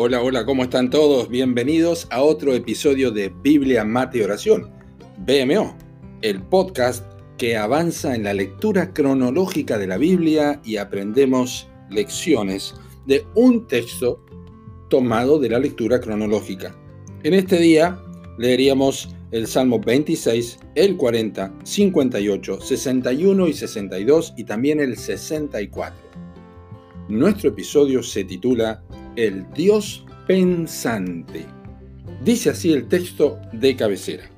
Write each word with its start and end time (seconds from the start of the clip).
Hola, 0.00 0.22
hola, 0.22 0.46
¿cómo 0.46 0.62
están 0.62 0.90
todos? 0.90 1.28
Bienvenidos 1.28 2.06
a 2.12 2.22
otro 2.22 2.54
episodio 2.54 3.10
de 3.10 3.32
Biblia, 3.42 3.84
Mate 3.84 4.18
y 4.18 4.20
Oración, 4.22 4.70
BMO, 5.26 5.76
el 6.22 6.40
podcast 6.40 7.04
que 7.36 7.56
avanza 7.56 8.14
en 8.14 8.22
la 8.22 8.32
lectura 8.32 8.94
cronológica 8.94 9.76
de 9.76 9.88
la 9.88 9.96
Biblia 9.96 10.60
y 10.64 10.76
aprendemos 10.76 11.66
lecciones 11.90 12.76
de 13.06 13.26
un 13.34 13.66
texto 13.66 14.24
tomado 14.88 15.40
de 15.40 15.48
la 15.48 15.58
lectura 15.58 16.00
cronológica. 16.00 16.76
En 17.24 17.34
este 17.34 17.58
día 17.58 18.00
leeríamos 18.38 19.08
el 19.32 19.48
Salmo 19.48 19.80
26, 19.80 20.60
el 20.76 20.96
40, 20.96 21.54
58, 21.64 22.60
61 22.60 23.48
y 23.48 23.52
62 23.52 24.34
y 24.36 24.44
también 24.44 24.78
el 24.78 24.96
64. 24.96 25.98
Nuestro 27.08 27.48
episodio 27.48 28.00
se 28.04 28.22
titula 28.22 28.84
el 29.18 29.44
Dios 29.52 30.06
pensante. 30.28 31.44
Dice 32.24 32.50
así 32.50 32.72
el 32.72 32.86
texto 32.86 33.40
de 33.52 33.74
cabecera. 33.74 34.30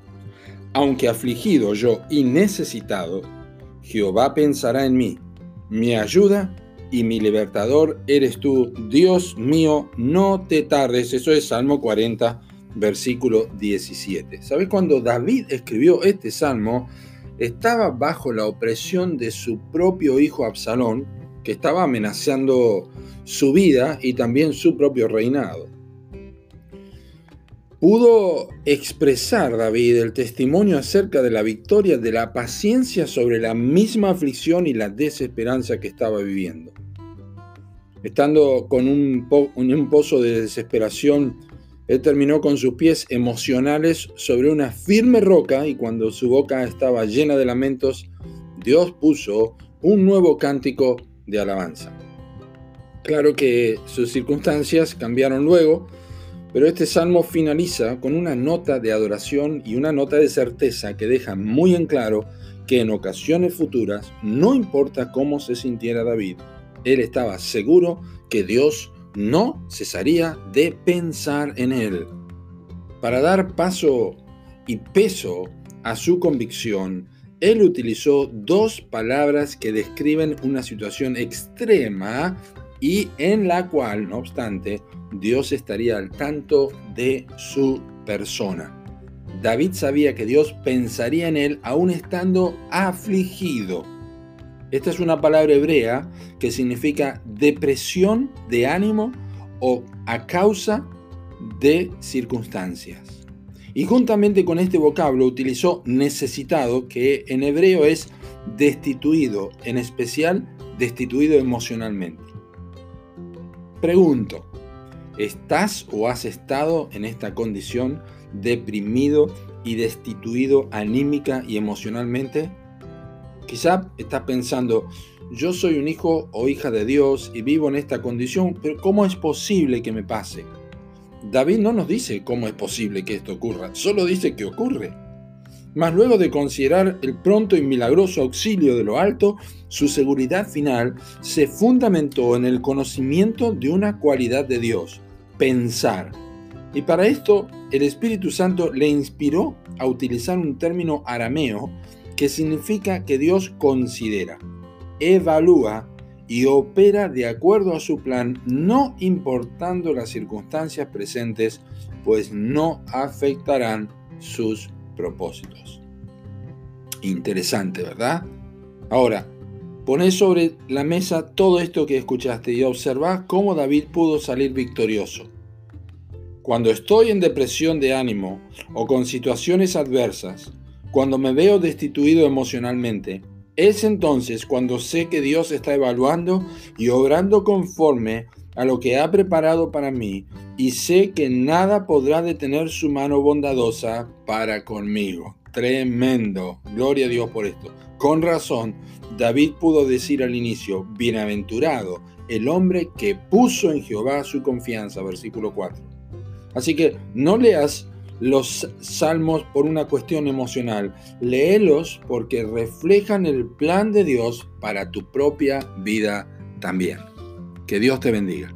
Aunque 0.73 1.07
afligido 1.07 1.75
yo 1.75 2.01
y 2.09 2.23
necesitado, 2.23 3.21
Jehová 3.83 4.33
pensará 4.33 4.85
en 4.87 4.97
mí. 4.97 5.19
Mi 5.69 5.95
ayuda 5.95 6.55
y 6.89 7.03
mi 7.03 7.19
libertador 7.19 8.01
eres 8.07 8.39
tú, 8.39 8.73
Dios 8.89 9.37
mío, 9.37 9.91
no 9.97 10.47
te 10.49 10.63
tardes. 10.63 11.13
Eso 11.13 11.31
es 11.31 11.49
Salmo 11.49 11.79
40, 11.79 12.41
versículo 12.73 13.49
17. 13.59 14.41
¿Sabes 14.41 14.67
cuando 14.67 14.99
David 14.99 15.45
escribió 15.49 16.01
este 16.01 16.31
salmo? 16.31 16.89
Estaba 17.37 17.91
bajo 17.91 18.33
la 18.33 18.47
opresión 18.47 19.17
de 19.17 19.29
su 19.29 19.59
propio 19.71 20.19
hijo 20.19 20.43
Absalón, 20.43 21.05
que 21.43 21.51
estaba 21.51 21.83
amenazando 21.83 22.89
su 23.23 23.53
vida 23.53 23.99
y 24.01 24.13
también 24.13 24.53
su 24.53 24.77
propio 24.77 25.07
reinado. 25.07 25.67
Pudo 27.79 28.49
expresar 28.65 29.57
David 29.57 29.97
el 29.97 30.13
testimonio 30.13 30.77
acerca 30.77 31.23
de 31.23 31.31
la 31.31 31.41
victoria 31.41 31.97
de 31.97 32.11
la 32.11 32.31
paciencia 32.31 33.07
sobre 33.07 33.39
la 33.39 33.55
misma 33.55 34.11
aflicción 34.11 34.67
y 34.67 34.73
la 34.73 34.89
desesperanza 34.89 35.79
que 35.79 35.87
estaba 35.87 36.19
viviendo. 36.19 36.73
Estando 38.03 38.67
con 38.69 38.87
un, 38.87 39.27
un 39.55 39.89
pozo 39.89 40.21
de 40.21 40.41
desesperación, 40.41 41.39
él 41.87 42.01
terminó 42.01 42.39
con 42.39 42.57
sus 42.57 42.75
pies 42.75 43.05
emocionales 43.09 44.09
sobre 44.15 44.51
una 44.51 44.71
firme 44.71 45.19
roca 45.19 45.65
y 45.65 45.73
cuando 45.73 46.11
su 46.11 46.29
boca 46.29 46.63
estaba 46.63 47.05
llena 47.05 47.35
de 47.35 47.45
lamentos, 47.45 48.09
Dios 48.63 48.91
puso 48.91 49.57
un 49.81 50.05
nuevo 50.05 50.37
cántico 50.37 50.97
de 51.31 51.39
alabanza. 51.39 51.91
Claro 53.03 53.35
que 53.35 53.79
sus 53.85 54.11
circunstancias 54.11 54.93
cambiaron 54.93 55.43
luego, 55.43 55.87
pero 56.53 56.67
este 56.67 56.85
salmo 56.85 57.23
finaliza 57.23 57.99
con 57.99 58.15
una 58.15 58.35
nota 58.35 58.79
de 58.79 58.91
adoración 58.91 59.63
y 59.65 59.75
una 59.75 59.91
nota 59.91 60.17
de 60.17 60.29
certeza 60.29 60.97
que 60.97 61.07
deja 61.07 61.35
muy 61.35 61.73
en 61.73 61.87
claro 61.87 62.25
que 62.67 62.81
en 62.81 62.91
ocasiones 62.91 63.55
futuras, 63.55 64.13
no 64.21 64.53
importa 64.53 65.11
cómo 65.11 65.39
se 65.39 65.55
sintiera 65.55 66.03
David, 66.03 66.37
él 66.83 66.99
estaba 66.99 67.39
seguro 67.39 68.01
que 68.29 68.43
Dios 68.43 68.91
no 69.15 69.65
cesaría 69.69 70.37
de 70.53 70.77
pensar 70.85 71.53
en 71.55 71.71
él. 71.71 72.05
Para 73.01 73.21
dar 73.21 73.55
paso 73.55 74.15
y 74.67 74.77
peso 74.77 75.45
a 75.83 75.95
su 75.95 76.19
convicción, 76.19 77.07
él 77.41 77.63
utilizó 77.63 78.29
dos 78.31 78.81
palabras 78.81 79.57
que 79.57 79.73
describen 79.73 80.35
una 80.43 80.61
situación 80.61 81.17
extrema 81.17 82.37
y 82.79 83.09
en 83.17 83.47
la 83.47 83.67
cual, 83.67 84.07
no 84.07 84.19
obstante, 84.19 84.81
Dios 85.11 85.51
estaría 85.51 85.97
al 85.97 86.11
tanto 86.11 86.69
de 86.95 87.25
su 87.37 87.81
persona. 88.05 88.77
David 89.41 89.73
sabía 89.73 90.13
que 90.13 90.25
Dios 90.27 90.53
pensaría 90.63 91.27
en 91.27 91.35
él 91.35 91.59
aún 91.63 91.89
estando 91.89 92.55
afligido. 92.69 93.83
Esta 94.69 94.91
es 94.91 94.99
una 94.99 95.19
palabra 95.19 95.53
hebrea 95.53 96.09
que 96.39 96.51
significa 96.51 97.21
depresión 97.25 98.31
de 98.49 98.67
ánimo 98.67 99.11
o 99.59 99.83
a 100.05 100.27
causa 100.27 100.87
de 101.59 101.91
circunstancias. 102.01 103.20
Y 103.73 103.85
juntamente 103.85 104.43
con 104.43 104.59
este 104.59 104.77
vocablo 104.77 105.25
utilizó 105.25 105.81
necesitado, 105.85 106.87
que 106.87 107.23
en 107.27 107.43
hebreo 107.43 107.85
es 107.85 108.09
destituido, 108.57 109.51
en 109.63 109.77
especial 109.77 110.47
destituido 110.77 111.37
emocionalmente. 111.37 112.23
Pregunto, 113.81 114.45
¿estás 115.17 115.87
o 115.91 116.07
has 116.09 116.25
estado 116.25 116.89
en 116.91 117.05
esta 117.05 117.33
condición 117.33 118.01
deprimido 118.33 119.33
y 119.63 119.75
destituido 119.75 120.67
anímica 120.71 121.43
y 121.47 121.57
emocionalmente? 121.57 122.51
Quizá 123.47 123.91
estás 123.97 124.23
pensando, 124.23 124.87
yo 125.31 125.53
soy 125.53 125.79
un 125.79 125.87
hijo 125.87 126.29
o 126.31 126.47
hija 126.47 126.71
de 126.71 126.85
Dios 126.85 127.31
y 127.33 127.41
vivo 127.41 127.69
en 127.69 127.75
esta 127.75 128.01
condición, 128.01 128.57
pero 128.61 128.77
¿cómo 128.77 129.05
es 129.05 129.15
posible 129.15 129.81
que 129.81 129.91
me 129.91 130.03
pase? 130.03 130.45
David 131.23 131.59
no 131.59 131.71
nos 131.71 131.87
dice 131.87 132.23
cómo 132.23 132.47
es 132.47 132.53
posible 132.53 133.05
que 133.05 133.15
esto 133.15 133.33
ocurra, 133.33 133.69
solo 133.73 134.05
dice 134.05 134.35
que 134.35 134.45
ocurre. 134.45 134.93
Mas 135.73 135.93
luego 135.93 136.17
de 136.17 136.29
considerar 136.29 136.99
el 137.01 137.15
pronto 137.15 137.55
y 137.55 137.61
milagroso 137.61 138.21
auxilio 138.21 138.75
de 138.75 138.83
lo 138.83 138.99
alto, 138.99 139.37
su 139.69 139.87
seguridad 139.87 140.47
final 140.47 140.95
se 141.21 141.47
fundamentó 141.47 142.35
en 142.35 142.45
el 142.45 142.61
conocimiento 142.61 143.53
de 143.53 143.69
una 143.69 143.99
cualidad 143.99 144.45
de 144.45 144.59
Dios, 144.59 144.99
pensar. 145.37 146.11
Y 146.73 146.81
para 146.81 147.07
esto 147.07 147.47
el 147.71 147.83
Espíritu 147.83 148.31
Santo 148.31 148.71
le 148.73 148.87
inspiró 148.87 149.55
a 149.79 149.85
utilizar 149.85 150.37
un 150.37 150.57
término 150.57 151.03
arameo 151.05 151.71
que 152.17 152.27
significa 152.27 153.05
que 153.05 153.17
Dios 153.17 153.53
considera, 153.57 154.39
evalúa 154.99 155.87
y 156.27 156.45
opera 156.45 157.09
de 157.09 157.27
acuerdo 157.27 157.75
a 157.75 157.79
su 157.79 157.99
plan, 157.99 158.41
no 158.45 158.95
importando 158.99 159.93
las 159.93 160.09
circunstancias 160.09 160.87
presentes, 160.87 161.61
pues 162.03 162.31
no 162.31 162.81
afectarán 162.87 163.89
sus 164.19 164.69
propósitos. 164.95 165.81
Interesante, 167.01 167.83
¿verdad? 167.83 168.23
Ahora, 168.89 169.27
poné 169.85 170.11
sobre 170.11 170.53
la 170.67 170.83
mesa 170.83 171.27
todo 171.27 171.59
esto 171.59 171.85
que 171.85 171.97
escuchaste 171.97 172.53
y 172.53 172.63
observa 172.63 173.25
cómo 173.27 173.55
David 173.55 173.85
pudo 173.91 174.19
salir 174.19 174.53
victorioso. 174.53 175.29
Cuando 176.41 176.71
estoy 176.71 177.11
en 177.11 177.19
depresión 177.19 177.79
de 177.79 177.93
ánimo 177.93 178.41
o 178.73 178.87
con 178.87 179.05
situaciones 179.05 179.75
adversas, 179.75 180.53
cuando 180.91 181.17
me 181.17 181.33
veo 181.33 181.59
destituido 181.59 182.25
emocionalmente, 182.25 183.21
es 183.55 183.83
entonces 183.83 184.45
cuando 184.45 184.79
sé 184.79 185.07
que 185.07 185.21
Dios 185.21 185.51
está 185.51 185.73
evaluando 185.73 186.45
y 186.77 186.89
obrando 186.89 187.43
conforme 187.43 188.27
a 188.55 188.65
lo 188.65 188.79
que 188.79 188.97
ha 188.97 189.11
preparado 189.11 189.71
para 189.71 189.91
mí 189.91 190.25
y 190.57 190.71
sé 190.71 191.11
que 191.11 191.29
nada 191.29 191.85
podrá 191.85 192.21
detener 192.21 192.69
su 192.69 192.89
mano 192.89 193.21
bondadosa 193.21 194.09
para 194.25 194.63
conmigo. 194.63 195.37
Tremendo. 195.51 196.59
Gloria 196.75 197.07
a 197.07 197.09
Dios 197.09 197.29
por 197.29 197.45
esto. 197.45 197.73
Con 197.97 198.21
razón, 198.21 198.75
David 199.17 199.53
pudo 199.59 199.85
decir 199.85 200.23
al 200.23 200.35
inicio, 200.35 200.85
bienaventurado 200.97 202.01
el 202.29 202.47
hombre 202.47 202.89
que 202.97 203.15
puso 203.15 203.71
en 203.71 203.83
Jehová 203.83 204.23
su 204.23 204.41
confianza, 204.41 205.03
versículo 205.03 205.53
4. 205.53 205.83
Así 206.55 206.75
que 206.75 206.95
no 207.13 207.37
leas 207.37 207.90
los 208.21 208.69
salmos 208.79 209.43
por 209.51 209.65
una 209.65 209.85
cuestión 209.85 210.27
emocional, 210.27 210.95
léelos 211.19 211.99
porque 212.07 212.43
reflejan 212.45 213.25
el 213.25 213.45
plan 213.45 213.91
de 213.91 214.03
Dios 214.05 214.47
para 214.61 214.91
tu 214.91 215.11
propia 215.11 215.59
vida 215.79 216.27
también. 216.61 216.99
Que 217.67 217.79
Dios 217.79 217.99
te 217.99 218.11
bendiga. 218.11 218.53